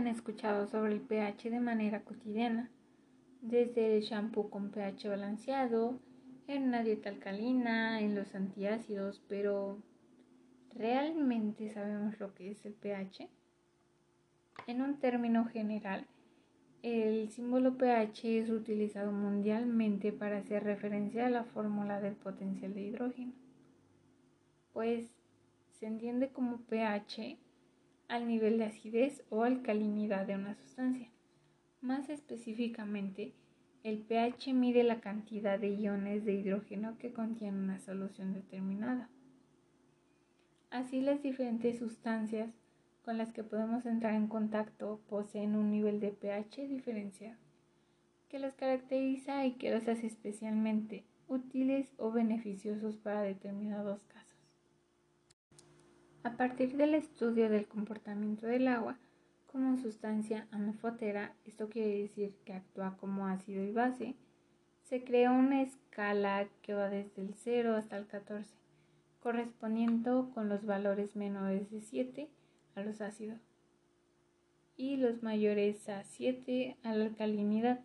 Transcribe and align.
han 0.00 0.06
escuchado 0.06 0.66
sobre 0.66 0.94
el 0.94 1.00
pH 1.00 1.50
de 1.50 1.60
manera 1.60 2.04
cotidiana, 2.04 2.70
desde 3.42 3.96
el 3.96 4.02
shampoo 4.02 4.48
con 4.48 4.70
pH 4.70 5.10
balanceado, 5.10 6.00
en 6.46 6.62
una 6.62 6.82
dieta 6.82 7.10
alcalina, 7.10 8.00
en 8.00 8.14
los 8.14 8.34
antiácidos, 8.34 9.22
pero 9.28 9.76
¿realmente 10.74 11.68
sabemos 11.68 12.18
lo 12.18 12.34
que 12.34 12.50
es 12.50 12.64
el 12.64 12.72
pH? 12.72 13.28
En 14.66 14.80
un 14.80 14.98
término 14.98 15.44
general, 15.44 16.06
el 16.82 17.28
símbolo 17.28 17.76
pH 17.76 18.38
es 18.38 18.48
utilizado 18.48 19.12
mundialmente 19.12 20.12
para 20.12 20.38
hacer 20.38 20.64
referencia 20.64 21.26
a 21.26 21.30
la 21.30 21.44
fórmula 21.44 22.00
del 22.00 22.14
potencial 22.14 22.72
de 22.72 22.80
hidrógeno, 22.80 23.32
pues 24.72 25.10
se 25.78 25.86
entiende 25.86 26.30
como 26.30 26.56
pH 26.56 27.36
al 28.10 28.26
nivel 28.26 28.58
de 28.58 28.64
acidez 28.64 29.22
o 29.30 29.44
alcalinidad 29.44 30.26
de 30.26 30.34
una 30.34 30.56
sustancia. 30.56 31.08
Más 31.80 32.10
específicamente, 32.10 33.32
el 33.84 33.98
pH 33.98 34.52
mide 34.52 34.82
la 34.82 35.00
cantidad 35.00 35.58
de 35.58 35.70
iones 35.70 36.24
de 36.24 36.34
hidrógeno 36.34 36.98
que 36.98 37.12
contiene 37.12 37.56
una 37.56 37.78
solución 37.78 38.34
determinada. 38.34 39.08
Así 40.70 41.00
las 41.00 41.22
diferentes 41.22 41.78
sustancias 41.78 42.50
con 43.04 43.16
las 43.16 43.32
que 43.32 43.44
podemos 43.44 43.86
entrar 43.86 44.14
en 44.14 44.26
contacto 44.26 45.00
poseen 45.08 45.54
un 45.54 45.70
nivel 45.70 46.00
de 46.00 46.10
pH 46.10 46.66
diferenciado, 46.66 47.38
que 48.28 48.40
las 48.40 48.54
caracteriza 48.54 49.46
y 49.46 49.52
que 49.52 49.70
los 49.70 49.86
hace 49.86 50.08
especialmente 50.08 51.04
útiles 51.28 51.88
o 51.96 52.10
beneficiosos 52.10 52.96
para 52.96 53.22
determinados 53.22 54.02
casos. 54.02 54.29
A 56.22 56.36
partir 56.36 56.76
del 56.76 56.94
estudio 56.94 57.48
del 57.48 57.66
comportamiento 57.66 58.46
del 58.46 58.68
agua 58.68 58.98
como 59.46 59.78
sustancia 59.78 60.46
anofotera, 60.50 61.34
esto 61.46 61.70
quiere 61.70 62.02
decir 62.02 62.34
que 62.44 62.52
actúa 62.52 62.98
como 62.98 63.26
ácido 63.26 63.64
y 63.64 63.72
base, 63.72 64.14
se 64.82 65.02
crea 65.02 65.30
una 65.30 65.62
escala 65.62 66.46
que 66.60 66.74
va 66.74 66.90
desde 66.90 67.22
el 67.22 67.32
0 67.34 67.74
hasta 67.74 67.96
el 67.96 68.06
14, 68.06 68.54
correspondiendo 69.20 70.30
con 70.34 70.50
los 70.50 70.66
valores 70.66 71.16
menores 71.16 71.70
de 71.70 71.80
7 71.80 72.28
a 72.74 72.82
los 72.82 73.00
ácidos 73.00 73.40
y 74.76 74.98
los 74.98 75.22
mayores 75.22 75.88
a 75.88 76.04
7 76.04 76.76
a 76.82 76.94
la 76.94 77.06
alcalinidad, 77.06 77.80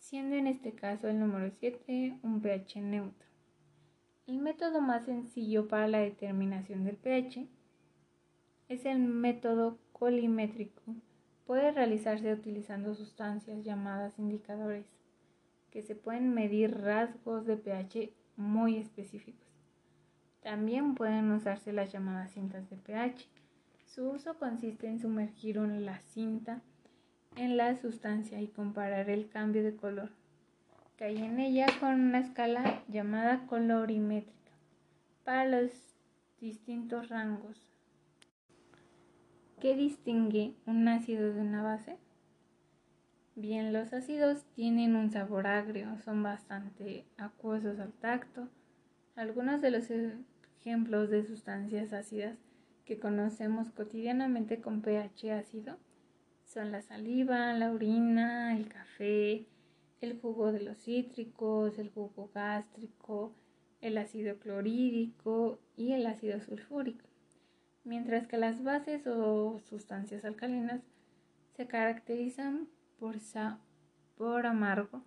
siendo 0.00 0.34
en 0.34 0.48
este 0.48 0.72
caso 0.72 1.08
el 1.08 1.20
número 1.20 1.52
7 1.52 2.18
un 2.24 2.40
pH 2.40 2.80
neutro. 2.80 3.31
El 4.28 4.38
método 4.38 4.80
más 4.80 5.04
sencillo 5.06 5.66
para 5.66 5.88
la 5.88 5.98
determinación 5.98 6.84
del 6.84 6.96
pH 6.96 7.48
es 8.68 8.84
el 8.86 9.00
método 9.00 9.78
colimétrico. 9.92 10.80
Puede 11.44 11.72
realizarse 11.72 12.32
utilizando 12.32 12.94
sustancias 12.94 13.64
llamadas 13.64 14.20
indicadores, 14.20 14.86
que 15.72 15.82
se 15.82 15.96
pueden 15.96 16.32
medir 16.34 16.82
rasgos 16.82 17.46
de 17.46 17.56
pH 17.56 18.12
muy 18.36 18.76
específicos. 18.76 19.48
También 20.40 20.94
pueden 20.94 21.32
usarse 21.32 21.72
las 21.72 21.90
llamadas 21.90 22.30
cintas 22.30 22.70
de 22.70 22.76
pH. 22.76 23.28
Su 23.86 24.08
uso 24.08 24.38
consiste 24.38 24.86
en 24.86 25.00
sumergir 25.00 25.56
la 25.56 25.98
cinta 25.98 26.62
en 27.34 27.56
la 27.56 27.74
sustancia 27.74 28.40
y 28.40 28.46
comparar 28.46 29.10
el 29.10 29.28
cambio 29.28 29.64
de 29.64 29.74
color 29.74 30.10
hay 31.00 31.18
en 31.18 31.40
ella 31.40 31.66
con 31.80 32.00
una 32.00 32.20
escala 32.20 32.82
llamada 32.88 33.46
colorimétrica 33.46 34.52
para 35.24 35.44
los 35.46 35.72
distintos 36.40 37.08
rangos. 37.08 37.68
¿Qué 39.60 39.76
distingue 39.76 40.54
un 40.66 40.86
ácido 40.88 41.32
de 41.32 41.40
una 41.40 41.62
base? 41.62 41.96
Bien, 43.34 43.72
los 43.72 43.92
ácidos 43.92 44.44
tienen 44.54 44.94
un 44.94 45.10
sabor 45.10 45.46
agrio, 45.46 45.98
son 46.04 46.22
bastante 46.22 47.06
acuosos 47.16 47.78
al 47.78 47.92
tacto. 47.92 48.48
Algunos 49.16 49.60
de 49.60 49.70
los 49.70 49.88
ejemplos 50.60 51.10
de 51.10 51.24
sustancias 51.24 51.92
ácidas 51.92 52.38
que 52.84 52.98
conocemos 52.98 53.70
cotidianamente 53.70 54.60
con 54.60 54.82
pH 54.82 55.32
ácido 55.32 55.78
son 56.44 56.72
la 56.72 56.82
saliva, 56.82 57.52
la 57.54 57.72
orina, 57.72 58.56
el 58.56 58.68
café, 58.68 59.46
el 60.02 60.20
jugo 60.20 60.52
de 60.52 60.60
los 60.60 60.78
cítricos, 60.78 61.78
el 61.78 61.90
jugo 61.90 62.30
gástrico, 62.34 63.34
el 63.80 63.98
ácido 63.98 64.38
clorhídrico 64.38 65.58
y 65.76 65.92
el 65.92 66.06
ácido 66.06 66.40
sulfúrico, 66.40 67.06
mientras 67.84 68.26
que 68.26 68.36
las 68.36 68.62
bases 68.62 69.06
o 69.06 69.60
sustancias 69.60 70.24
alcalinas 70.24 70.82
se 71.56 71.66
caracterizan 71.66 72.68
por 72.98 73.20
sabor 73.20 74.46
amargo 74.46 75.04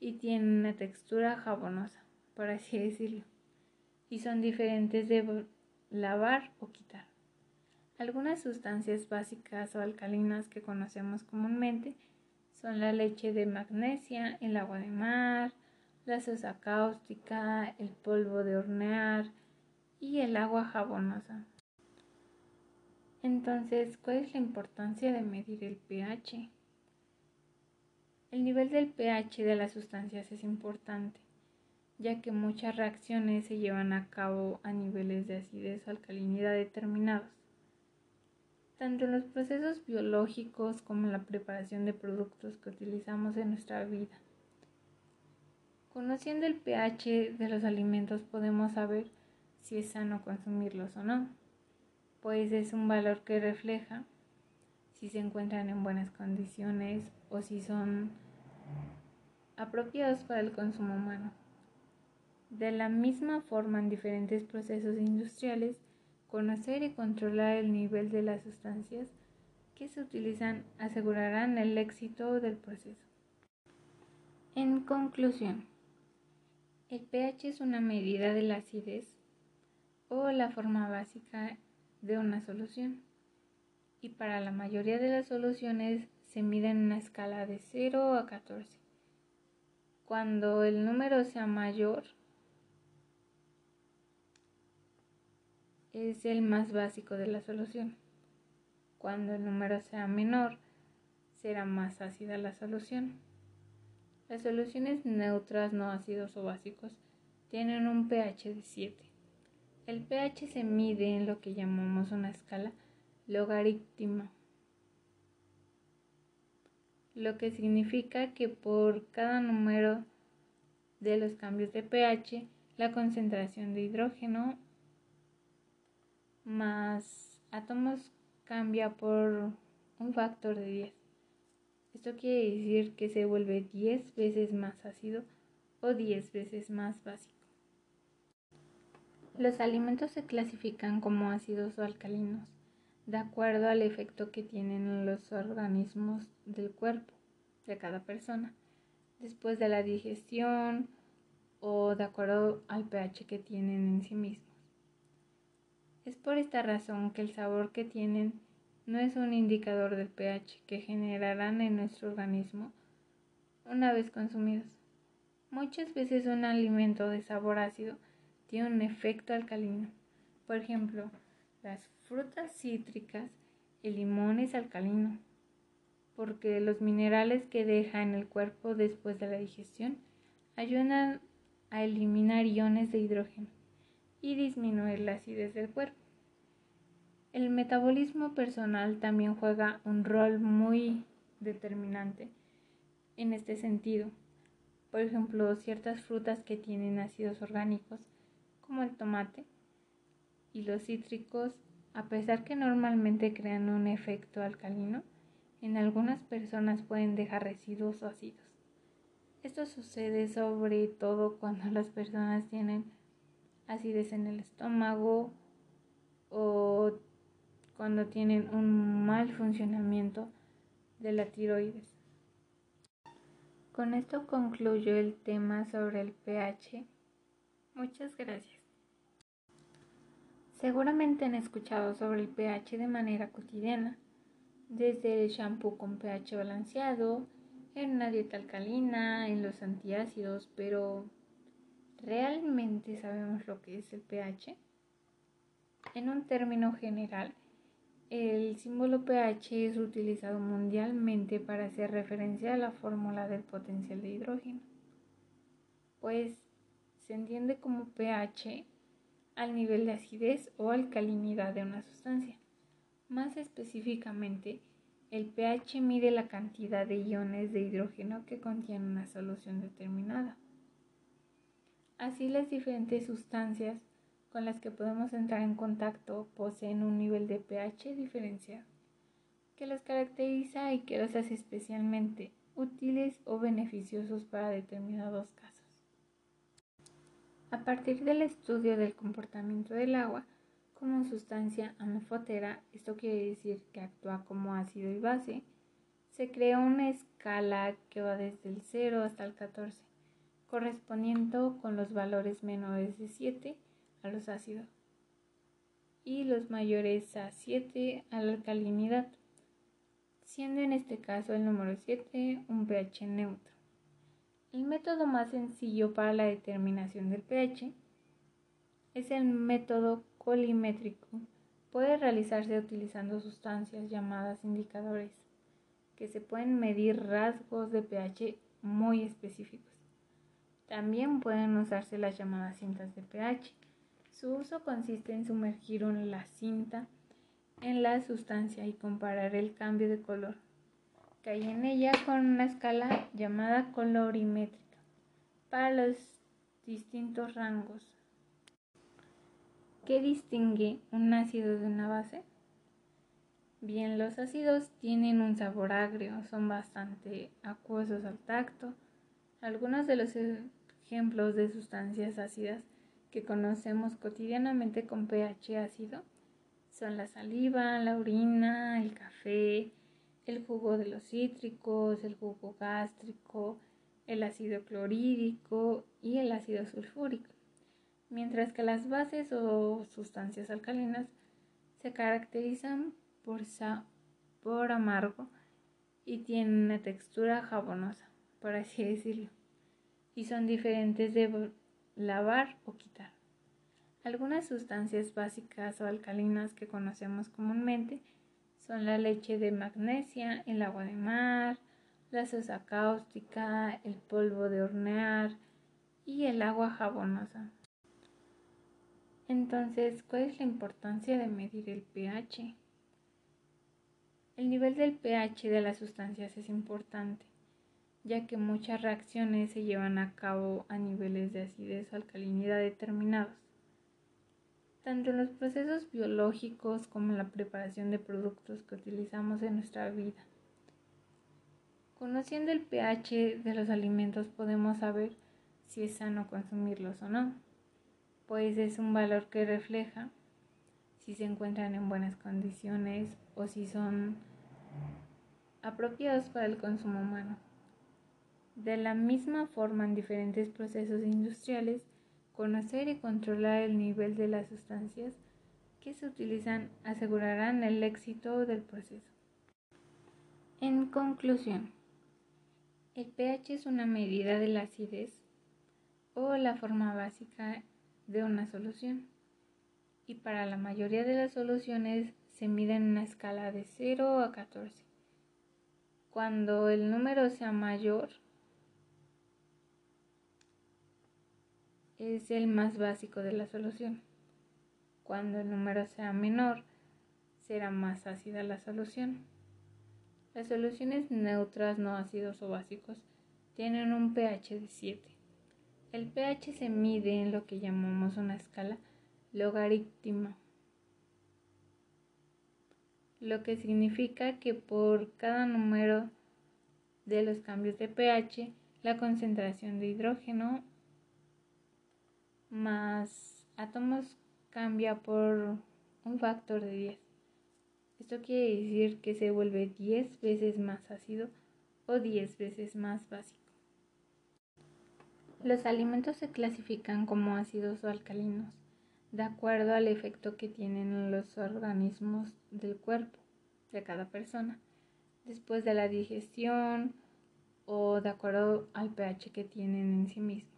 y 0.00 0.14
tienen 0.14 0.60
una 0.60 0.74
textura 0.74 1.36
jabonosa, 1.36 2.04
por 2.34 2.50
así 2.50 2.78
decirlo, 2.78 3.24
y 4.08 4.20
son 4.20 4.40
diferentes 4.40 5.08
de 5.08 5.46
lavar 5.90 6.52
o 6.60 6.70
quitar. 6.70 7.06
Algunas 7.98 8.42
sustancias 8.42 9.08
básicas 9.08 9.76
o 9.76 9.80
alcalinas 9.80 10.48
que 10.48 10.62
conocemos 10.62 11.22
comúnmente 11.22 11.94
son 12.62 12.78
la 12.78 12.92
leche 12.92 13.32
de 13.32 13.44
magnesia, 13.44 14.38
el 14.40 14.56
agua 14.56 14.78
de 14.78 14.86
mar, 14.86 15.52
la 16.06 16.20
sosa 16.20 16.60
cáustica, 16.60 17.74
el 17.80 17.88
polvo 17.88 18.44
de 18.44 18.56
hornear 18.56 19.26
y 19.98 20.20
el 20.20 20.36
agua 20.36 20.64
jabonosa. 20.66 21.44
Entonces, 23.20 23.98
¿cuál 23.98 24.18
es 24.18 24.32
la 24.32 24.38
importancia 24.38 25.12
de 25.12 25.22
medir 25.22 25.64
el 25.64 25.74
pH? 25.76 26.50
El 28.30 28.44
nivel 28.44 28.70
del 28.70 28.90
pH 28.90 29.42
de 29.42 29.56
las 29.56 29.72
sustancias 29.72 30.30
es 30.30 30.44
importante, 30.44 31.20
ya 31.98 32.20
que 32.20 32.30
muchas 32.30 32.76
reacciones 32.76 33.46
se 33.46 33.58
llevan 33.58 33.92
a 33.92 34.08
cabo 34.08 34.60
a 34.62 34.72
niveles 34.72 35.26
de 35.26 35.38
acidez 35.38 35.86
o 35.88 35.90
alcalinidad 35.90 36.52
determinados 36.52 37.41
tanto 38.82 39.04
en 39.04 39.12
los 39.12 39.22
procesos 39.22 39.86
biológicos 39.86 40.82
como 40.82 41.06
en 41.06 41.12
la 41.12 41.22
preparación 41.22 41.84
de 41.84 41.94
productos 41.94 42.58
que 42.58 42.70
utilizamos 42.70 43.36
en 43.36 43.50
nuestra 43.50 43.84
vida. 43.84 44.18
Conociendo 45.92 46.46
el 46.46 46.56
pH 46.56 47.34
de 47.38 47.48
los 47.48 47.62
alimentos 47.62 48.22
podemos 48.22 48.72
saber 48.72 49.06
si 49.60 49.76
es 49.76 49.90
sano 49.90 50.24
consumirlos 50.24 50.96
o 50.96 51.04
no, 51.04 51.28
pues 52.22 52.50
es 52.50 52.72
un 52.72 52.88
valor 52.88 53.20
que 53.20 53.38
refleja 53.38 54.02
si 54.94 55.08
se 55.08 55.20
encuentran 55.20 55.68
en 55.68 55.84
buenas 55.84 56.10
condiciones 56.10 57.04
o 57.30 57.40
si 57.40 57.62
son 57.62 58.10
apropiados 59.56 60.24
para 60.24 60.40
el 60.40 60.50
consumo 60.50 60.96
humano. 60.96 61.32
De 62.50 62.72
la 62.72 62.88
misma 62.88 63.42
forma, 63.42 63.78
en 63.78 63.90
diferentes 63.90 64.42
procesos 64.42 64.98
industriales, 64.98 65.78
Conocer 66.32 66.82
y 66.82 66.92
controlar 66.92 67.58
el 67.58 67.74
nivel 67.74 68.10
de 68.10 68.22
las 68.22 68.42
sustancias 68.42 69.06
que 69.74 69.86
se 69.86 70.00
utilizan 70.00 70.64
asegurarán 70.78 71.58
el 71.58 71.76
éxito 71.76 72.40
del 72.40 72.56
proceso. 72.56 73.04
En 74.54 74.80
conclusión, 74.80 75.66
el 76.88 77.00
pH 77.00 77.48
es 77.48 77.60
una 77.60 77.82
medida 77.82 78.32
de 78.32 78.40
la 78.40 78.56
acidez 78.56 79.14
o 80.08 80.30
la 80.30 80.48
forma 80.48 80.88
básica 80.88 81.58
de 82.00 82.16
una 82.16 82.40
solución 82.40 83.02
y 84.00 84.08
para 84.08 84.40
la 84.40 84.52
mayoría 84.52 84.98
de 84.98 85.10
las 85.10 85.26
soluciones 85.26 86.08
se 86.32 86.42
mide 86.42 86.70
en 86.70 86.78
una 86.78 86.96
escala 86.96 87.44
de 87.44 87.58
0 87.58 88.14
a 88.14 88.24
14. 88.24 88.70
Cuando 90.06 90.64
el 90.64 90.86
número 90.86 91.26
sea 91.26 91.46
mayor, 91.46 92.04
es 95.92 96.24
el 96.24 96.42
más 96.42 96.72
básico 96.72 97.16
de 97.16 97.26
la 97.26 97.40
solución. 97.40 97.96
Cuando 98.98 99.34
el 99.34 99.44
número 99.44 99.80
sea 99.80 100.06
menor, 100.06 100.58
será 101.36 101.64
más 101.64 102.00
ácida 102.00 102.38
la 102.38 102.52
solución. 102.52 103.20
Las 104.28 104.42
soluciones 104.42 105.04
neutras, 105.04 105.72
no 105.72 105.90
ácidos 105.90 106.36
o 106.36 106.44
básicos, 106.44 106.92
tienen 107.50 107.86
un 107.86 108.08
pH 108.08 108.54
de 108.54 108.62
7. 108.62 109.04
El 109.86 110.02
pH 110.02 110.46
se 110.46 110.64
mide 110.64 111.16
en 111.16 111.26
lo 111.26 111.40
que 111.40 111.54
llamamos 111.54 112.12
una 112.12 112.30
escala 112.30 112.72
logarítmica, 113.26 114.30
lo 117.14 117.36
que 117.36 117.50
significa 117.50 118.32
que 118.32 118.48
por 118.48 119.06
cada 119.10 119.40
número 119.40 120.04
de 121.00 121.18
los 121.18 121.32
cambios 121.34 121.72
de 121.72 121.82
pH, 121.82 122.46
la 122.78 122.92
concentración 122.92 123.74
de 123.74 123.82
hidrógeno 123.82 124.56
más 126.44 127.40
átomos 127.50 128.12
cambia 128.44 128.90
por 128.90 129.52
un 129.98 130.14
factor 130.14 130.56
de 130.56 130.66
10. 130.66 130.92
Esto 131.94 132.16
quiere 132.16 132.50
decir 132.50 132.94
que 132.94 133.08
se 133.08 133.24
vuelve 133.24 133.68
10 133.72 134.14
veces 134.14 134.52
más 134.52 134.84
ácido 134.84 135.24
o 135.80 135.94
10 135.94 136.32
veces 136.32 136.70
más 136.70 137.02
básico. 137.04 137.32
Los 139.38 139.60
alimentos 139.60 140.10
se 140.10 140.24
clasifican 140.24 141.00
como 141.00 141.30
ácidos 141.30 141.78
o 141.78 141.82
alcalinos 141.82 142.48
de 143.06 143.16
acuerdo 143.18 143.68
al 143.68 143.82
efecto 143.82 144.30
que 144.30 144.42
tienen 144.42 144.86
en 144.88 145.06
los 145.06 145.32
organismos 145.32 146.26
del 146.46 146.70
cuerpo 146.70 147.12
de 147.66 147.76
cada 147.76 148.04
persona, 148.04 148.54
después 149.18 149.58
de 149.58 149.68
la 149.68 149.82
digestión 149.82 150.88
o 151.60 151.94
de 151.94 152.04
acuerdo 152.04 152.62
al 152.68 152.84
pH 152.84 153.26
que 153.26 153.38
tienen 153.38 153.94
en 153.94 154.02
sí 154.02 154.14
mismos. 154.14 154.51
Es 156.04 156.16
por 156.16 156.36
esta 156.36 156.62
razón 156.62 157.12
que 157.12 157.22
el 157.22 157.32
sabor 157.32 157.70
que 157.70 157.84
tienen 157.84 158.32
no 158.86 158.98
es 158.98 159.14
un 159.14 159.32
indicador 159.32 159.94
del 159.94 160.08
pH 160.08 160.60
que 160.66 160.80
generarán 160.80 161.60
en 161.60 161.76
nuestro 161.76 162.08
organismo 162.08 162.72
una 163.64 163.92
vez 163.92 164.10
consumidos. 164.10 164.66
Muchas 165.52 165.94
veces 165.94 166.26
un 166.26 166.44
alimento 166.44 167.08
de 167.08 167.22
sabor 167.22 167.60
ácido 167.60 167.98
tiene 168.48 168.66
un 168.66 168.82
efecto 168.82 169.32
alcalino. 169.32 169.88
Por 170.48 170.56
ejemplo, 170.56 171.08
las 171.62 171.88
frutas 172.08 172.50
cítricas, 172.52 173.30
el 173.84 173.94
limón 173.94 174.40
es 174.40 174.56
alcalino, 174.56 175.16
porque 176.16 176.58
los 176.58 176.80
minerales 176.80 177.46
que 177.46 177.64
deja 177.64 178.02
en 178.02 178.14
el 178.14 178.26
cuerpo 178.26 178.74
después 178.74 179.20
de 179.20 179.28
la 179.28 179.38
digestión 179.38 179.98
ayudan 180.56 181.20
a 181.70 181.84
eliminar 181.84 182.44
iones 182.44 182.90
de 182.90 182.98
hidrógeno 182.98 183.61
y 184.22 184.36
disminuir 184.36 185.00
la 185.00 185.16
acidez 185.16 185.52
del 185.52 185.68
cuerpo. 185.68 185.98
El 187.32 187.50
metabolismo 187.50 188.34
personal 188.34 188.98
también 189.00 189.34
juega 189.34 189.80
un 189.84 190.04
rol 190.04 190.38
muy 190.38 191.04
determinante 191.40 192.30
en 193.16 193.32
este 193.32 193.56
sentido. 193.56 194.10
Por 194.90 195.00
ejemplo, 195.00 195.56
ciertas 195.56 196.02
frutas 196.02 196.40
que 196.42 196.56
tienen 196.56 196.98
ácidos 196.98 197.42
orgánicos, 197.42 198.00
como 198.60 198.82
el 198.82 198.90
tomate, 198.90 199.44
y 200.52 200.62
los 200.62 200.82
cítricos, 200.82 201.54
a 201.94 202.04
pesar 202.04 202.44
que 202.44 202.54
normalmente 202.54 203.34
crean 203.34 203.68
un 203.70 203.86
efecto 203.86 204.42
alcalino, 204.42 205.02
en 205.62 205.76
algunas 205.76 206.20
personas 206.22 206.82
pueden 206.82 207.14
dejar 207.14 207.44
residuos 207.44 208.02
ácidos. 208.02 208.40
Esto 209.42 209.66
sucede 209.66 210.28
sobre 210.28 210.86
todo 210.86 211.38
cuando 211.38 211.64
las 211.70 211.88
personas 211.88 212.46
tienen 212.48 212.84
acidez 213.66 214.12
en 214.12 214.26
el 214.26 214.40
estómago 214.40 215.32
o 216.30 216.92
cuando 217.76 218.06
tienen 218.06 218.48
un 218.54 219.06
mal 219.06 219.32
funcionamiento 219.32 220.28
de 220.98 221.12
la 221.12 221.26
tiroides. 221.26 221.96
Con 223.72 223.94
esto 223.94 224.26
concluyo 224.26 224.96
el 224.96 225.14
tema 225.14 225.64
sobre 225.70 226.00
el 226.00 226.12
pH. 226.12 226.86
Muchas 227.74 228.16
gracias. 228.16 228.60
Seguramente 230.52 231.24
han 231.24 231.34
escuchado 231.34 231.94
sobre 231.94 232.20
el 232.20 232.28
pH 232.28 232.78
de 232.78 232.86
manera 232.86 233.30
cotidiana, 233.30 233.98
desde 234.68 235.24
el 235.24 235.30
shampoo 235.30 235.76
con 235.76 235.98
pH 235.98 236.36
balanceado, 236.36 237.26
en 237.74 237.90
una 237.92 238.10
dieta 238.10 238.36
alcalina, 238.36 239.26
en 239.28 239.42
los 239.42 239.62
antiácidos, 239.62 240.48
pero 240.54 241.06
¿realmente 242.02 242.98
sabemos 242.98 243.46
lo 243.46 243.62
que 243.62 243.78
es 243.78 243.92
el 243.92 244.00
pH? 244.00 244.56
En 245.94 246.08
un 246.08 246.26
término 246.26 246.72
general, 246.74 247.34
el 248.10 248.56
símbolo 248.56 249.04
pH 249.04 249.66
es 249.66 249.76
utilizado 249.78 250.38
mundialmente 250.38 251.40
para 251.40 251.66
hacer 251.66 251.90
referencia 251.90 252.54
a 252.54 252.58
la 252.58 252.72
fórmula 252.72 253.28
del 253.28 253.42
potencial 253.42 254.02
de 254.02 254.10
hidrógeno, 254.10 254.60
pues 256.00 256.42
se 256.98 257.14
entiende 257.14 257.56
como 257.56 257.86
pH 257.86 258.66
al 259.34 259.54
nivel 259.54 259.86
de 259.86 259.92
acidez 259.92 260.52
o 260.56 260.70
alcalinidad 260.70 261.54
de 261.54 261.62
una 261.62 261.82
sustancia. 261.82 262.36
Más 263.08 263.36
específicamente, 263.36 264.60
el 265.10 265.26
pH 265.26 265.80
mide 265.80 266.10
la 266.10 266.28
cantidad 266.28 266.86
de 266.86 266.96
iones 266.96 267.52
de 267.52 267.60
hidrógeno 267.60 268.24
que 268.24 268.40
contiene 268.40 268.86
una 268.86 269.06
solución 269.06 269.60
determinada. 269.60 270.36
Así 271.98 272.28
las 272.28 272.50
diferentes 272.50 273.06
sustancias 273.06 273.78
con 274.32 274.44
las 274.44 274.58
que 274.58 274.70
podemos 274.70 275.12
entrar 275.12 275.42
en 275.42 275.54
contacto 275.54 276.28
poseen 276.36 276.82
un 276.82 276.98
nivel 276.98 277.28
de 277.28 277.38
pH 277.38 277.94
diferenciado, 277.94 278.66
que 279.56 279.66
los 279.66 279.82
caracteriza 279.82 280.72
y 280.72 280.80
que 280.80 280.98
los 280.98 281.14
hace 281.14 281.34
especialmente 281.34 282.32
útiles 282.54 283.20
o 283.24 283.38
beneficiosos 283.38 284.24
para 284.24 284.48
determinados 284.48 285.28
casos. 285.32 285.52
A 287.50 287.64
partir 287.64 288.02
del 288.04 288.22
estudio 288.22 288.76
del 288.76 288.94
comportamiento 288.94 289.74
del 289.74 289.94
agua 289.94 290.24
como 290.74 291.04
sustancia 291.04 291.74
amefotera, 291.78 292.60
esto 292.72 292.96
quiere 292.96 293.26
decir 293.26 293.62
que 293.72 293.82
actúa 293.82 294.24
como 294.26 294.54
ácido 294.54 294.90
y 294.90 294.98
base, 294.98 295.42
se 296.10 296.30
creó 296.30 296.60
una 296.60 296.90
escala 296.90 297.76
que 297.88 298.00
va 298.00 298.16
desde 298.16 298.48
el 298.48 298.62
0 298.62 299.04
hasta 299.04 299.24
el 299.24 299.34
14, 299.34 299.78
correspondiendo 300.52 301.56
con 301.62 301.76
los 301.76 301.94
valores 301.94 302.44
menores 302.44 302.98
de 302.98 303.08
7 303.08 303.56
a 304.02 304.10
los 304.10 304.28
ácidos 304.28 304.66
y 306.04 306.24
los 306.24 306.50
mayores 306.50 307.16
a 307.16 307.30
7 307.30 308.04
a 308.10 308.20
la 308.20 308.32
alcalinidad, 308.34 309.08
siendo 310.26 310.60
en 310.60 310.74
este 310.74 310.98
caso 310.98 311.32
el 311.32 311.46
número 311.46 311.74
7 311.86 312.44
un 312.48 312.66
pH 312.66 313.06
neutro. 313.06 313.50
El 314.52 314.64
método 314.64 315.06
más 315.06 315.30
sencillo 315.30 315.94
para 315.94 316.12
la 316.12 316.24
determinación 316.24 317.08
del 317.08 317.22
pH 317.22 317.72
es 318.92 319.10
el 319.10 319.24
método 319.24 320.04
colimétrico. 320.18 321.08
Puede 321.70 321.96
realizarse 321.96 322.58
utilizando 322.58 323.20
sustancias 323.20 323.88
llamadas 323.88 324.44
indicadores, 324.44 325.12
que 325.96 326.08
se 326.08 326.20
pueden 326.20 326.60
medir 326.60 327.02
rasgos 327.06 327.72
de 327.72 327.80
pH 327.80 328.36
muy 328.60 329.00
específicos. 329.00 329.71
También 330.72 331.20
pueden 331.20 331.54
usarse 331.58 331.98
las 331.98 332.16
llamadas 332.16 332.56
cintas 332.56 332.94
de 332.94 333.02
pH, 333.02 333.52
su 334.10 334.36
uso 334.36 334.64
consiste 334.64 335.12
en 335.12 335.26
sumergir 335.26 335.82
la 335.82 336.24
cinta 336.24 336.86
en 337.60 337.82
la 337.82 338.00
sustancia 338.00 338.66
y 338.66 338.72
comparar 338.72 339.34
el 339.34 339.52
cambio 339.52 339.90
de 339.90 340.00
color 340.00 340.34
que 341.22 341.28
hay 341.28 341.42
en 341.42 341.66
ella 341.66 341.92
con 342.06 342.20
una 342.20 342.46
escala 342.46 343.06
llamada 343.12 343.70
colorimétrica 343.72 344.78
para 345.50 345.70
los 345.72 345.98
distintos 346.64 347.34
rangos. 347.34 347.92
¿Qué 349.84 350.00
distingue 350.00 350.80
un 350.90 351.12
ácido 351.12 351.58
de 351.58 351.66
una 351.66 351.86
base? 351.86 352.22
Bien, 353.60 353.98
los 353.98 354.18
ácidos 354.18 354.70
tienen 354.80 355.20
un 355.20 355.36
sabor 355.36 355.70
agrio, 355.70 356.24
son 356.30 356.48
bastante 356.48 357.30
acuosos 357.42 358.06
al 358.06 358.16
tacto. 358.16 358.72
Algunos 359.42 359.86
de 359.86 359.96
los 359.96 360.16
ejemplos 360.86 361.34
de 361.34 361.50
sustancias 361.50 362.18
ácidas 362.18 362.62
que 363.10 363.24
conocemos 363.24 363.96
cotidianamente 363.96 364.86
con 364.86 365.06
pH 365.06 365.58
ácido 365.58 366.02
son 366.70 366.96
la 366.96 367.06
saliva, 367.06 367.78
la 367.78 367.98
orina, 367.98 368.82
el 368.82 368.94
café, 368.94 369.70
el 370.26 370.44
jugo 370.46 370.78
de 370.78 370.86
los 370.86 371.02
cítricos, 371.02 372.04
el 372.04 372.14
jugo 372.14 372.56
gástrico, 372.58 373.58
el 374.06 374.22
ácido 374.22 374.64
clorhídrico 374.64 375.84
y 376.00 376.18
el 376.18 376.32
ácido 376.32 376.66
sulfúrico, 376.66 377.30
mientras 378.08 378.52
que 378.52 378.62
las 378.62 378.88
bases 378.88 379.32
o 379.32 379.84
sustancias 379.84 380.50
alcalinas 380.50 381.06
se 381.80 381.92
caracterizan 381.92 382.94
por 383.24 383.44
sabor 383.44 384.72
amargo 384.72 385.28
y 386.04 386.18
tienen 386.18 386.64
una 386.64 386.78
textura 386.80 387.42
jabonosa, 387.42 388.08
por 388.40 388.54
así 388.54 388.84
decirlo, 388.84 389.30
y 390.14 390.24
son 390.24 390.46
diferentes 390.46 391.14
de 391.14 391.50
lavar 391.96 392.56
o 392.64 392.76
quitar. 392.76 393.12
Algunas 394.04 394.48
sustancias 394.48 395.14
básicas 395.14 395.80
o 395.80 395.86
alcalinas 395.86 396.54
que 396.54 396.66
conocemos 396.66 397.28
comúnmente 397.28 398.00
son 398.66 398.84
la 398.84 398.98
leche 398.98 399.38
de 399.38 399.52
magnesia, 399.52 400.42
el 400.46 400.62
agua 400.62 400.84
de 400.84 400.94
mar, 400.94 401.58
la 402.10 402.26
sosa 402.26 402.64
cáustica, 402.64 403.80
el 403.84 403.94
polvo 403.94 404.48
de 404.48 404.62
hornear 404.62 405.32
y 406.04 406.26
el 406.26 406.42
agua 406.42 406.70
jabonosa. 406.70 407.50
Entonces, 409.28 410.02
¿cuál 410.02 410.22
es 410.22 410.38
la 410.38 410.44
importancia 410.44 411.16
de 411.16 411.28
medir 411.28 411.70
el 411.70 411.82
pH? 411.82 412.56
El 414.36 414.50
nivel 414.50 414.74
del 414.74 414.98
pH 414.98 415.48
de 415.48 415.60
las 415.60 415.78
sustancias 415.78 416.36
es 416.36 416.48
importante 416.48 417.24
ya 418.04 418.26
que 418.26 418.36
muchas 418.36 418.82
reacciones 418.82 419.52
se 419.52 419.62
llevan 419.62 419.98
a 419.98 420.14
cabo 420.14 420.66
a 420.68 420.78
niveles 420.78 421.32
de 421.32 421.42
acidez 421.42 421.92
o 421.92 421.96
alcalinidad 421.96 422.58
determinados, 422.58 423.32
tanto 424.82 425.10
en 425.10 425.18
los 425.18 425.30
procesos 425.30 425.90
biológicos 425.92 426.88
como 426.88 427.12
en 427.12 427.18
la 427.18 427.28
preparación 427.28 427.90
de 427.90 427.98
productos 427.98 428.62
que 428.64 428.74
utilizamos 428.74 429.42
en 429.42 429.54
nuestra 429.56 429.90
vida. 429.90 430.24
Conociendo 431.94 432.50
el 432.50 432.60
pH 432.60 433.38
de 433.44 433.54
los 433.54 433.70
alimentos 433.70 434.26
podemos 434.26 434.78
saber 434.78 435.16
si 435.68 435.84
es 435.84 435.96
sano 435.96 436.26
consumirlos 436.28 437.00
o 437.00 437.08
no, 437.08 437.32
pues 438.26 438.58
es 438.58 438.78
un 438.80 438.92
valor 438.92 439.26
que 439.30 439.44
refleja 439.44 440.10
si 440.98 441.14
se 441.14 441.24
encuentran 441.24 441.74
en 441.76 441.88
buenas 441.88 442.16
condiciones 442.16 443.08
o 443.36 443.46
si 443.46 443.68
son 443.68 444.16
apropiados 445.62 446.28
para 446.28 446.46
el 446.46 446.58
consumo 446.58 447.00
humano. 447.00 447.36
De 448.54 448.76
la 448.76 448.94
misma 448.94 449.46
forma, 449.46 449.84
en 449.84 449.94
diferentes 449.94 450.48
procesos 450.48 451.02
industriales, 451.02 451.86
conocer 452.32 452.88
y 452.88 452.96
controlar 452.96 453.62
el 453.62 453.78
nivel 453.78 454.14
de 454.14 454.28
las 454.28 454.48
sustancias 454.48 455.14
que 455.80 455.94
se 455.94 456.06
utilizan 456.06 456.70
asegurarán 456.84 457.64
el 457.64 457.82
éxito 457.82 458.46
del 458.46 458.62
proceso. 458.62 459.10
En 460.60 460.86
conclusión, 460.86 461.72
el 462.94 463.06
pH 463.06 463.54
es 463.54 463.66
una 463.66 463.86
medida 463.86 464.38
de 464.38 464.48
la 464.48 464.62
acidez 464.62 465.22
o 466.14 466.36
la 466.36 466.56
forma 466.56 466.94
básica 466.94 467.64
de 468.06 468.22
una 468.22 468.46
solución 468.46 469.08
y 470.06 470.16
para 470.16 470.46
la 470.46 470.56
mayoría 470.56 471.04
de 471.04 471.14
las 471.14 471.32
soluciones 471.32 472.12
se 472.32 472.48
mide 472.48 472.74
en 472.74 472.82
una 472.82 473.02
escala 473.02 473.50
de 473.50 473.64
0 473.64 474.20
a 474.20 474.32
14. 474.32 474.84
Cuando 476.10 476.68
el 476.68 476.90
número 476.90 477.30
sea 477.30 477.52
mayor, 477.52 478.10
es 482.02 482.32
el 482.32 482.48
más 482.48 482.78
básico 482.78 483.20
de 483.20 483.32
la 483.32 483.46
solución. 483.46 484.02
Cuando 485.04 485.38
el 485.38 485.48
número 485.48 485.86
sea 485.86 486.12
menor, 486.12 486.64
será 487.42 487.70
más 487.70 488.08
ácida 488.08 488.42
la 488.42 488.58
solución. 488.58 489.24
Las 490.34 490.48
soluciones 490.48 491.12
neutras 491.12 491.78
no 491.78 491.96
ácidos 491.96 492.42
o 492.42 492.48
básicos 492.48 492.96
tienen 493.54 493.92
un 493.92 494.14
pH 494.14 494.58
de 494.58 494.66
7. 494.66 495.00
El 495.92 496.08
pH 496.08 496.54
se 496.54 496.68
mide 496.68 497.22
en 497.22 497.30
lo 497.30 497.46
que 497.46 497.60
llamamos 497.60 498.16
una 498.16 498.34
escala 498.34 498.78
logarítmica, 499.32 500.36
lo 503.20 503.44
que 503.44 503.56
significa 503.56 504.40
que 504.40 504.54
por 504.54 505.12
cada 505.18 505.46
número 505.46 506.10
de 507.04 507.22
los 507.22 507.38
cambios 507.38 507.78
de 507.78 507.88
pH, 507.88 508.52
la 508.82 508.96
concentración 508.98 509.78
de 509.78 509.86
hidrógeno 509.86 510.64
más 512.52 513.46
átomos 513.56 514.18
cambia 514.50 514.96
por 514.96 515.56
un 516.04 516.18
factor 516.18 516.60
de 516.60 516.70
10. 516.70 516.98
Esto 517.98 518.20
quiere 518.20 518.56
decir 518.56 519.00
que 519.00 519.14
se 519.14 519.30
vuelve 519.30 519.72
10 519.78 520.20
veces 520.20 520.58
más 520.58 520.90
ácido 520.90 521.30
o 521.86 521.98
10 521.98 522.36
veces 522.36 522.76
más 522.76 523.08
básico. 523.08 523.40
Los 525.42 525.64
alimentos 525.64 526.18
se 526.18 526.30
clasifican 526.30 527.06
como 527.06 527.36
ácidos 527.36 527.82
o 527.82 527.88
alcalinos 527.88 528.52
de 529.12 529.22
acuerdo 529.22 529.74
al 529.74 529.88
efecto 529.88 530.36
que 530.36 530.48
tienen 530.48 530.94
en 530.94 531.10
los 531.10 531.38
organismos 531.38 532.32
del 532.50 532.76
cuerpo 532.76 533.18
de 533.72 533.82
cada 533.82 534.10
persona 534.10 534.58
después 535.24 535.64
de 535.64 535.74
la 535.74 535.88
digestión 535.88 536.94
o 537.64 538.00
de 538.00 538.10
acuerdo 538.10 538.68
al 538.74 538.90
pH 538.90 539.30
que 539.30 539.44
tienen 539.44 539.92
en 539.94 540.08
sí 540.08 540.20
mismos. 540.20 540.51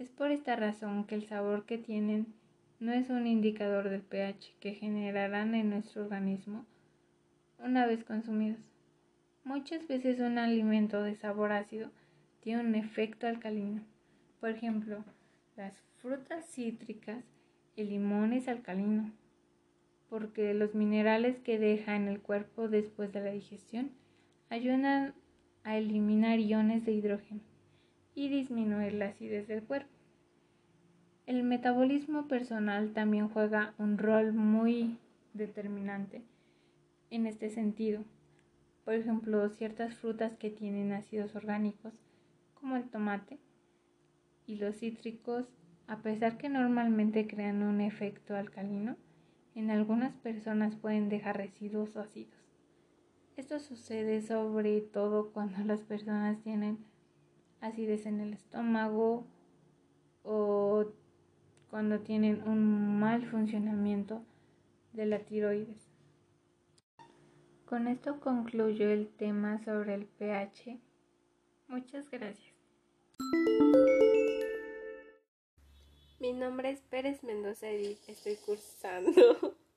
Es 0.00 0.08
por 0.08 0.30
esta 0.30 0.56
razón 0.56 1.04
que 1.04 1.14
el 1.14 1.26
sabor 1.26 1.66
que 1.66 1.76
tienen 1.76 2.32
no 2.78 2.90
es 2.90 3.10
un 3.10 3.26
indicador 3.26 3.90
del 3.90 4.00
pH 4.00 4.54
que 4.58 4.72
generarán 4.72 5.54
en 5.54 5.68
nuestro 5.68 6.04
organismo 6.04 6.64
una 7.58 7.84
vez 7.84 8.02
consumidos. 8.02 8.62
Muchas 9.44 9.86
veces 9.88 10.18
un 10.20 10.38
alimento 10.38 11.02
de 11.02 11.16
sabor 11.16 11.52
ácido 11.52 11.90
tiene 12.40 12.62
un 12.62 12.74
efecto 12.76 13.26
alcalino. 13.26 13.82
Por 14.40 14.48
ejemplo, 14.48 15.04
las 15.54 15.78
frutas 16.00 16.46
cítricas, 16.46 17.22
el 17.76 17.90
limón 17.90 18.32
es 18.32 18.48
alcalino, 18.48 19.12
porque 20.08 20.54
los 20.54 20.74
minerales 20.74 21.38
que 21.40 21.58
deja 21.58 21.94
en 21.94 22.08
el 22.08 22.22
cuerpo 22.22 22.68
después 22.68 23.12
de 23.12 23.20
la 23.20 23.32
digestión 23.32 23.90
ayudan 24.48 25.12
a 25.62 25.76
eliminar 25.76 26.38
iones 26.38 26.86
de 26.86 26.92
hidrógeno 26.92 27.49
y 28.20 28.28
disminuir 28.28 28.92
la 28.92 29.06
acidez 29.06 29.48
del 29.48 29.62
cuerpo. 29.62 29.88
El 31.24 31.42
metabolismo 31.42 32.28
personal 32.28 32.92
también 32.92 33.30
juega 33.30 33.72
un 33.78 33.96
rol 33.96 34.34
muy 34.34 34.98
determinante 35.32 36.22
en 37.08 37.26
este 37.26 37.48
sentido. 37.48 38.04
Por 38.84 38.92
ejemplo, 38.92 39.48
ciertas 39.48 39.94
frutas 39.94 40.36
que 40.36 40.50
tienen 40.50 40.92
ácidos 40.92 41.34
orgánicos, 41.34 41.94
como 42.52 42.76
el 42.76 42.90
tomate, 42.90 43.38
y 44.46 44.56
los 44.56 44.76
cítricos, 44.76 45.48
a 45.86 46.02
pesar 46.02 46.36
que 46.36 46.50
normalmente 46.50 47.26
crean 47.26 47.62
un 47.62 47.80
efecto 47.80 48.36
alcalino, 48.36 48.98
en 49.54 49.70
algunas 49.70 50.14
personas 50.16 50.76
pueden 50.76 51.08
dejar 51.08 51.38
residuos 51.38 51.96
ácidos. 51.96 52.36
Esto 53.38 53.60
sucede 53.60 54.20
sobre 54.20 54.82
todo 54.82 55.32
cuando 55.32 55.64
las 55.64 55.80
personas 55.80 56.42
tienen 56.42 56.90
acidez 57.60 58.06
en 58.06 58.20
el 58.20 58.32
estómago 58.32 59.26
o 60.22 60.86
cuando 61.70 62.00
tienen 62.00 62.42
un 62.48 62.98
mal 62.98 63.26
funcionamiento 63.30 64.22
de 64.92 65.06
la 65.06 65.20
tiroides. 65.20 65.88
Con 67.64 67.86
esto 67.86 68.18
concluyo 68.18 68.90
el 68.90 69.08
tema 69.08 69.62
sobre 69.64 69.94
el 69.94 70.06
pH. 70.06 70.80
Muchas 71.68 72.10
gracias. 72.10 72.52
Mi 76.18 76.32
nombre 76.32 76.70
es 76.70 76.80
Pérez 76.82 77.22
Mendoza 77.22 77.72
y 77.72 77.98
estoy 78.08 78.36
cursando. 78.44 79.12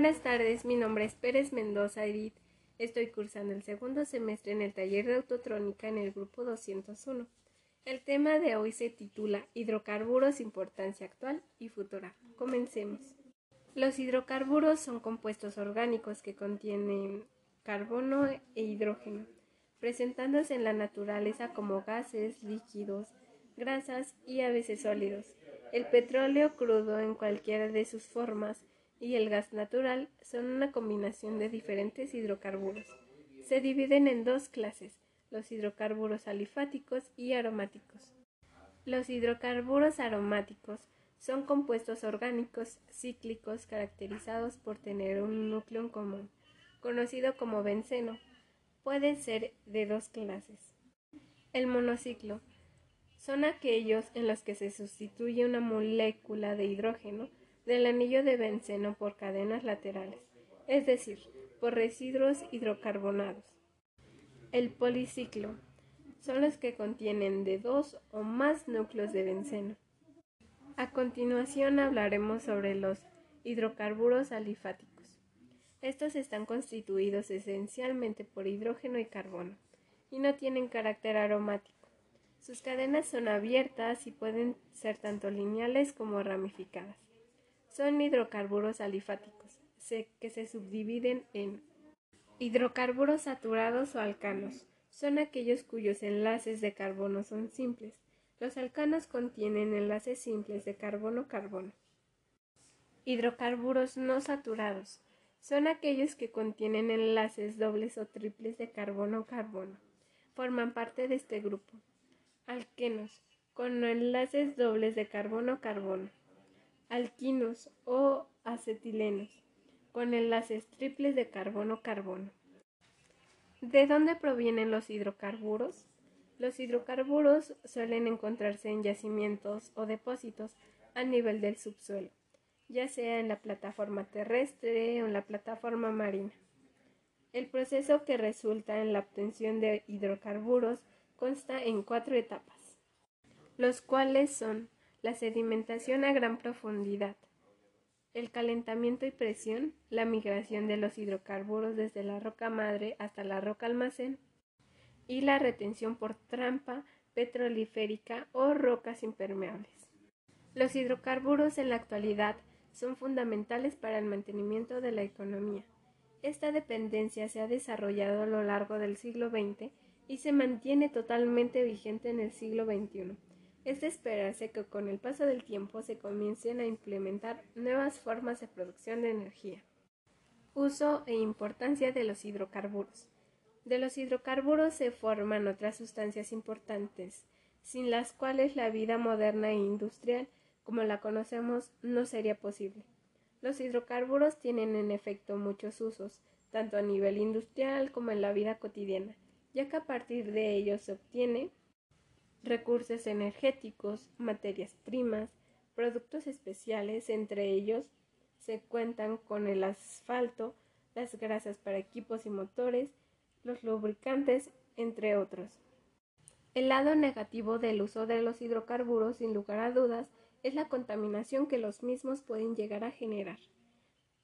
Buenas 0.00 0.22
tardes, 0.22 0.64
mi 0.64 0.76
nombre 0.76 1.04
es 1.04 1.16
Pérez 1.16 1.52
Mendoza 1.52 2.06
Edith. 2.06 2.36
Estoy 2.78 3.08
cursando 3.08 3.52
el 3.52 3.64
segundo 3.64 4.04
semestre 4.04 4.52
en 4.52 4.62
el 4.62 4.72
taller 4.72 5.06
de 5.06 5.16
autotrónica 5.16 5.88
en 5.88 5.98
el 5.98 6.12
grupo 6.12 6.44
201. 6.44 7.26
El 7.84 8.04
tema 8.04 8.38
de 8.38 8.54
hoy 8.54 8.70
se 8.70 8.90
titula 8.90 9.44
Hidrocarburos, 9.54 10.38
importancia 10.38 11.04
actual 11.04 11.42
y 11.58 11.68
futura. 11.68 12.14
Comencemos. 12.36 13.00
Los 13.74 13.98
hidrocarburos 13.98 14.78
son 14.78 15.00
compuestos 15.00 15.58
orgánicos 15.58 16.22
que 16.22 16.36
contienen 16.36 17.24
carbono 17.64 18.24
e 18.28 18.40
hidrógeno, 18.54 19.26
presentándose 19.80 20.54
en 20.54 20.62
la 20.62 20.74
naturaleza 20.74 21.52
como 21.54 21.82
gases, 21.82 22.40
líquidos, 22.44 23.08
grasas 23.56 24.14
y 24.24 24.42
a 24.42 24.50
veces 24.52 24.82
sólidos. 24.82 25.34
El 25.72 25.86
petróleo 25.86 26.54
crudo 26.54 27.00
en 27.00 27.16
cualquiera 27.16 27.66
de 27.66 27.84
sus 27.84 28.04
formas 28.04 28.64
y 29.00 29.14
el 29.14 29.28
gas 29.30 29.52
natural 29.52 30.08
son 30.22 30.46
una 30.46 30.72
combinación 30.72 31.38
de 31.38 31.48
diferentes 31.48 32.14
hidrocarburos. 32.14 32.86
Se 33.42 33.60
dividen 33.60 34.08
en 34.08 34.24
dos 34.24 34.48
clases, 34.48 34.98
los 35.30 35.50
hidrocarburos 35.52 36.26
alifáticos 36.26 37.10
y 37.16 37.32
aromáticos. 37.32 38.14
Los 38.84 39.10
hidrocarburos 39.10 40.00
aromáticos 40.00 40.88
son 41.18 41.44
compuestos 41.44 42.04
orgánicos 42.04 42.78
cíclicos 42.90 43.66
caracterizados 43.66 44.56
por 44.56 44.78
tener 44.78 45.22
un 45.22 45.50
núcleo 45.50 45.82
en 45.82 45.88
común, 45.88 46.30
conocido 46.80 47.36
como 47.36 47.62
benceno. 47.62 48.18
Puede 48.82 49.16
ser 49.16 49.52
de 49.66 49.86
dos 49.86 50.08
clases. 50.08 50.74
El 51.52 51.66
monociclo 51.66 52.40
son 53.18 53.44
aquellos 53.44 54.06
en 54.14 54.26
los 54.26 54.42
que 54.42 54.54
se 54.54 54.70
sustituye 54.70 55.44
una 55.44 55.60
molécula 55.60 56.54
de 56.54 56.64
hidrógeno 56.66 57.28
del 57.68 57.84
anillo 57.84 58.24
de 58.24 58.38
benceno 58.38 58.94
por 58.94 59.16
cadenas 59.16 59.62
laterales, 59.62 60.18
es 60.68 60.86
decir, 60.86 61.18
por 61.60 61.74
residuos 61.74 62.42
hidrocarbonados. 62.50 63.44
El 64.52 64.70
policiclo 64.70 65.54
son 66.18 66.40
los 66.40 66.56
que 66.56 66.74
contienen 66.74 67.44
de 67.44 67.58
dos 67.58 67.98
o 68.10 68.22
más 68.22 68.68
núcleos 68.68 69.12
de 69.12 69.22
benceno. 69.22 69.76
A 70.78 70.92
continuación 70.92 71.78
hablaremos 71.78 72.44
sobre 72.44 72.74
los 72.74 73.00
hidrocarburos 73.44 74.32
alifáticos. 74.32 75.20
Estos 75.82 76.16
están 76.16 76.46
constituidos 76.46 77.30
esencialmente 77.30 78.24
por 78.24 78.46
hidrógeno 78.46 78.98
y 78.98 79.04
carbono 79.04 79.58
y 80.10 80.20
no 80.20 80.34
tienen 80.36 80.68
carácter 80.68 81.18
aromático. 81.18 81.90
Sus 82.40 82.62
cadenas 82.62 83.06
son 83.06 83.28
abiertas 83.28 84.06
y 84.06 84.10
pueden 84.10 84.56
ser 84.72 84.96
tanto 84.96 85.30
lineales 85.30 85.92
como 85.92 86.22
ramificadas 86.22 87.07
son 87.78 88.00
hidrocarburos 88.00 88.80
alifáticos, 88.80 89.60
que 90.18 90.30
se 90.30 90.48
subdividen 90.48 91.24
en 91.32 91.62
hidrocarburos 92.40 93.22
saturados 93.22 93.94
o 93.94 94.00
alcanos. 94.00 94.66
Son 94.90 95.20
aquellos 95.20 95.62
cuyos 95.62 96.02
enlaces 96.02 96.60
de 96.60 96.74
carbono 96.74 97.22
son 97.22 97.52
simples. 97.52 97.94
Los 98.40 98.56
alcanos 98.56 99.06
contienen 99.06 99.74
enlaces 99.74 100.18
simples 100.18 100.64
de 100.64 100.74
carbono-carbono. 100.74 101.70
Hidrocarburos 103.04 103.96
no 103.96 104.20
saturados 104.20 105.00
son 105.40 105.68
aquellos 105.68 106.16
que 106.16 106.32
contienen 106.32 106.90
enlaces 106.90 107.58
dobles 107.58 107.96
o 107.96 108.06
triples 108.06 108.58
de 108.58 108.72
carbono-carbono. 108.72 109.78
Forman 110.34 110.74
parte 110.74 111.06
de 111.06 111.14
este 111.14 111.38
grupo. 111.38 111.74
alquenos 112.46 113.22
con 113.54 113.84
enlaces 113.84 114.56
dobles 114.56 114.96
de 114.96 115.06
carbono-carbono, 115.06 116.10
alquinos 116.88 117.70
o 117.84 118.26
acetilenos 118.44 119.28
con 119.92 120.14
enlaces 120.14 120.66
triples 120.68 121.14
de 121.14 121.28
carbono-carbono. 121.28 122.30
¿De 123.60 123.86
dónde 123.86 124.14
provienen 124.14 124.70
los 124.70 124.90
hidrocarburos? 124.90 125.86
Los 126.38 126.60
hidrocarburos 126.60 127.54
suelen 127.64 128.06
encontrarse 128.06 128.68
en 128.68 128.84
yacimientos 128.84 129.72
o 129.74 129.86
depósitos 129.86 130.52
a 130.94 131.02
nivel 131.02 131.40
del 131.40 131.56
subsuelo, 131.56 132.10
ya 132.68 132.86
sea 132.88 133.18
en 133.18 133.28
la 133.28 133.40
plataforma 133.40 134.04
terrestre 134.04 135.02
o 135.02 135.06
en 135.06 135.12
la 135.12 135.22
plataforma 135.22 135.90
marina. 135.90 136.32
El 137.32 137.46
proceso 137.46 138.04
que 138.04 138.16
resulta 138.16 138.80
en 138.80 138.92
la 138.92 139.00
obtención 139.00 139.60
de 139.60 139.82
hidrocarburos 139.88 140.80
consta 141.16 141.62
en 141.62 141.82
cuatro 141.82 142.14
etapas, 142.14 142.78
los 143.56 143.82
cuales 143.82 144.34
son 144.34 144.68
la 145.02 145.14
sedimentación 145.14 146.04
a 146.04 146.12
gran 146.12 146.38
profundidad, 146.38 147.16
el 148.14 148.30
calentamiento 148.30 149.06
y 149.06 149.10
presión, 149.10 149.74
la 149.90 150.04
migración 150.04 150.66
de 150.66 150.76
los 150.76 150.98
hidrocarburos 150.98 151.76
desde 151.76 152.02
la 152.02 152.18
roca 152.18 152.50
madre 152.50 152.96
hasta 152.98 153.22
la 153.22 153.40
roca 153.40 153.66
almacén, 153.66 154.18
y 155.06 155.20
la 155.22 155.38
retención 155.38 155.96
por 155.96 156.14
trampa 156.14 156.84
petrolíferica 157.14 158.28
o 158.32 158.54
rocas 158.54 159.02
impermeables. 159.02 159.88
Los 160.54 160.74
hidrocarburos 160.74 161.58
en 161.58 161.70
la 161.70 161.76
actualidad 161.76 162.36
son 162.72 162.96
fundamentales 162.96 163.76
para 163.76 163.98
el 163.98 164.04
mantenimiento 164.04 164.80
de 164.80 164.92
la 164.92 165.02
economía. 165.02 165.64
Esta 166.22 166.52
dependencia 166.52 167.28
se 167.28 167.40
ha 167.40 167.46
desarrollado 167.46 168.22
a 168.22 168.26
lo 168.26 168.42
largo 168.42 168.78
del 168.78 168.96
siglo 168.96 169.30
XX 169.30 169.70
y 170.08 170.18
se 170.18 170.32
mantiene 170.32 170.88
totalmente 170.88 171.62
vigente 171.62 172.10
en 172.10 172.20
el 172.20 172.32
siglo 172.32 172.64
XXI. 172.64 173.16
Es 173.68 173.82
de 173.82 173.88
esperarse 173.88 174.50
que 174.50 174.64
con 174.64 174.88
el 174.88 174.98
paso 174.98 175.26
del 175.26 175.44
tiempo 175.44 175.82
se 175.82 175.98
comiencen 175.98 176.58
a 176.58 176.64
implementar 176.64 177.42
nuevas 177.54 178.00
formas 178.00 178.40
de 178.40 178.48
producción 178.48 179.02
de 179.02 179.10
energía. 179.10 179.62
Uso 180.54 181.02
e 181.04 181.12
importancia 181.12 181.92
de 181.92 182.02
los 182.04 182.24
hidrocarburos. 182.24 183.08
De 183.66 183.76
los 183.76 183.98
hidrocarburos 183.98 184.72
se 184.72 184.90
forman 184.90 185.46
otras 185.46 185.76
sustancias 185.76 186.32
importantes, 186.32 187.26
sin 187.62 187.90
las 187.90 188.14
cuales 188.14 188.56
la 188.56 188.70
vida 188.70 188.96
moderna 188.96 189.50
e 189.50 189.56
industrial, 189.56 190.28
como 190.64 190.82
la 190.84 191.02
conocemos, 191.02 191.70
no 191.82 192.06
sería 192.06 192.36
posible. 192.36 192.84
Los 193.42 193.60
hidrocarburos 193.60 194.40
tienen 194.40 194.76
en 194.76 194.90
efecto 194.90 195.36
muchos 195.36 195.82
usos, 195.82 196.22
tanto 196.52 196.78
a 196.78 196.82
nivel 196.82 197.18
industrial 197.18 197.92
como 197.92 198.12
en 198.12 198.22
la 198.22 198.32
vida 198.32 198.58
cotidiana, 198.58 199.14
ya 199.52 199.68
que 199.68 199.76
a 199.76 199.84
partir 199.84 200.32
de 200.32 200.54
ellos 200.54 200.80
se 200.80 200.92
obtiene 200.92 201.50
recursos 202.42 203.06
energéticos, 203.06 204.08
materias 204.18 204.76
primas, 204.84 205.30
productos 205.74 206.26
especiales, 206.26 207.08
entre 207.10 207.50
ellos 207.50 207.84
se 208.38 208.60
cuentan 208.60 209.18
con 209.18 209.46
el 209.46 209.62
asfalto, 209.64 210.54
las 210.94 211.14
grasas 211.18 211.58
para 211.58 211.78
equipos 211.78 212.26
y 212.26 212.30
motores, 212.30 212.94
los 213.44 213.62
lubricantes, 213.62 214.50
entre 214.76 215.16
otros. 215.16 215.60
El 216.54 216.68
lado 216.68 216.94
negativo 216.94 217.58
del 217.58 217.82
uso 217.82 218.06
de 218.06 218.22
los 218.22 218.40
hidrocarburos, 218.40 219.18
sin 219.18 219.34
lugar 219.34 219.60
a 219.60 219.70
dudas, 219.70 220.08
es 220.42 220.54
la 220.54 220.68
contaminación 220.68 221.46
que 221.46 221.58
los 221.58 221.82
mismos 221.82 222.22
pueden 222.22 222.56
llegar 222.56 222.84
a 222.84 222.90
generar. 222.90 223.38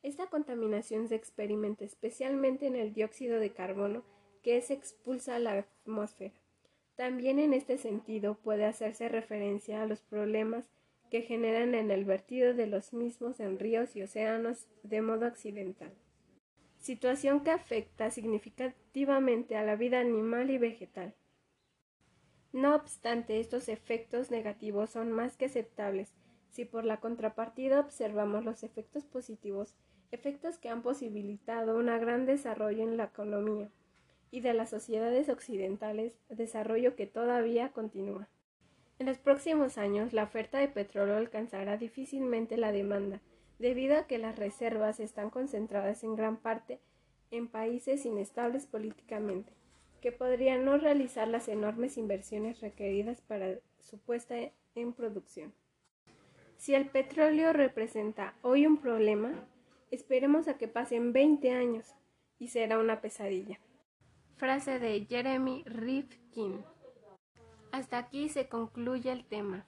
Esta 0.02 0.26
contaminación 0.26 1.08
se 1.08 1.14
experimenta 1.14 1.84
especialmente 1.84 2.66
en 2.66 2.76
el 2.76 2.92
dióxido 2.92 3.38
de 3.38 3.52
carbono 3.52 4.04
que 4.42 4.60
se 4.60 4.74
expulsa 4.74 5.36
a 5.36 5.38
la 5.38 5.58
atmósfera. 5.58 6.34
También 6.96 7.38
en 7.38 7.54
este 7.54 7.78
sentido 7.78 8.36
puede 8.36 8.64
hacerse 8.64 9.08
referencia 9.08 9.82
a 9.82 9.86
los 9.86 10.02
problemas 10.02 10.64
que 11.10 11.22
generan 11.22 11.74
en 11.74 11.90
el 11.90 12.04
vertido 12.04 12.54
de 12.54 12.66
los 12.66 12.92
mismos 12.92 13.40
en 13.40 13.58
ríos 13.58 13.96
y 13.96 14.02
océanos 14.02 14.68
de 14.82 15.02
modo 15.02 15.26
accidental 15.26 15.92
situación 16.84 17.40
que 17.40 17.50
afecta 17.50 18.10
significativamente 18.10 19.56
a 19.56 19.64
la 19.64 19.74
vida 19.74 20.00
animal 20.00 20.50
y 20.50 20.58
vegetal. 20.58 21.14
No 22.52 22.74
obstante, 22.74 23.40
estos 23.40 23.70
efectos 23.70 24.30
negativos 24.30 24.90
son 24.90 25.10
más 25.10 25.38
que 25.38 25.46
aceptables 25.46 26.12
si 26.50 26.66
por 26.66 26.84
la 26.84 27.00
contrapartida 27.00 27.80
observamos 27.80 28.44
los 28.44 28.62
efectos 28.62 29.06
positivos, 29.06 29.74
efectos 30.12 30.58
que 30.58 30.68
han 30.68 30.82
posibilitado 30.82 31.74
un 31.78 31.86
gran 31.86 32.26
desarrollo 32.26 32.82
en 32.82 32.98
la 32.98 33.04
economía 33.04 33.70
y 34.34 34.40
de 34.40 34.52
las 34.52 34.70
sociedades 34.70 35.28
occidentales, 35.28 36.18
desarrollo 36.28 36.96
que 36.96 37.06
todavía 37.06 37.68
continúa. 37.68 38.28
En 38.98 39.06
los 39.06 39.16
próximos 39.18 39.78
años, 39.78 40.12
la 40.12 40.24
oferta 40.24 40.58
de 40.58 40.66
petróleo 40.66 41.16
alcanzará 41.16 41.76
difícilmente 41.76 42.56
la 42.56 42.72
demanda, 42.72 43.20
debido 43.60 43.96
a 43.96 44.08
que 44.08 44.18
las 44.18 44.36
reservas 44.36 44.98
están 44.98 45.30
concentradas 45.30 46.02
en 46.02 46.16
gran 46.16 46.36
parte 46.36 46.80
en 47.30 47.46
países 47.46 48.04
inestables 48.06 48.66
políticamente, 48.66 49.52
que 50.02 50.10
podrían 50.10 50.64
no 50.64 50.78
realizar 50.78 51.28
las 51.28 51.46
enormes 51.46 51.96
inversiones 51.96 52.60
requeridas 52.60 53.20
para 53.20 53.60
su 53.78 53.98
puesta 54.00 54.34
en 54.74 54.92
producción. 54.94 55.54
Si 56.56 56.74
el 56.74 56.88
petróleo 56.88 57.52
representa 57.52 58.34
hoy 58.42 58.66
un 58.66 58.78
problema, 58.78 59.46
esperemos 59.92 60.48
a 60.48 60.58
que 60.58 60.66
pasen 60.66 61.12
20 61.12 61.52
años 61.52 61.94
y 62.40 62.48
será 62.48 62.80
una 62.80 63.00
pesadilla. 63.00 63.60
Frase 64.36 64.78
de 64.80 65.06
Jeremy 65.08 65.62
Rifkin. 65.64 66.64
Hasta 67.70 67.98
aquí 67.98 68.28
se 68.28 68.48
concluye 68.48 69.12
el 69.12 69.24
tema. 69.24 69.66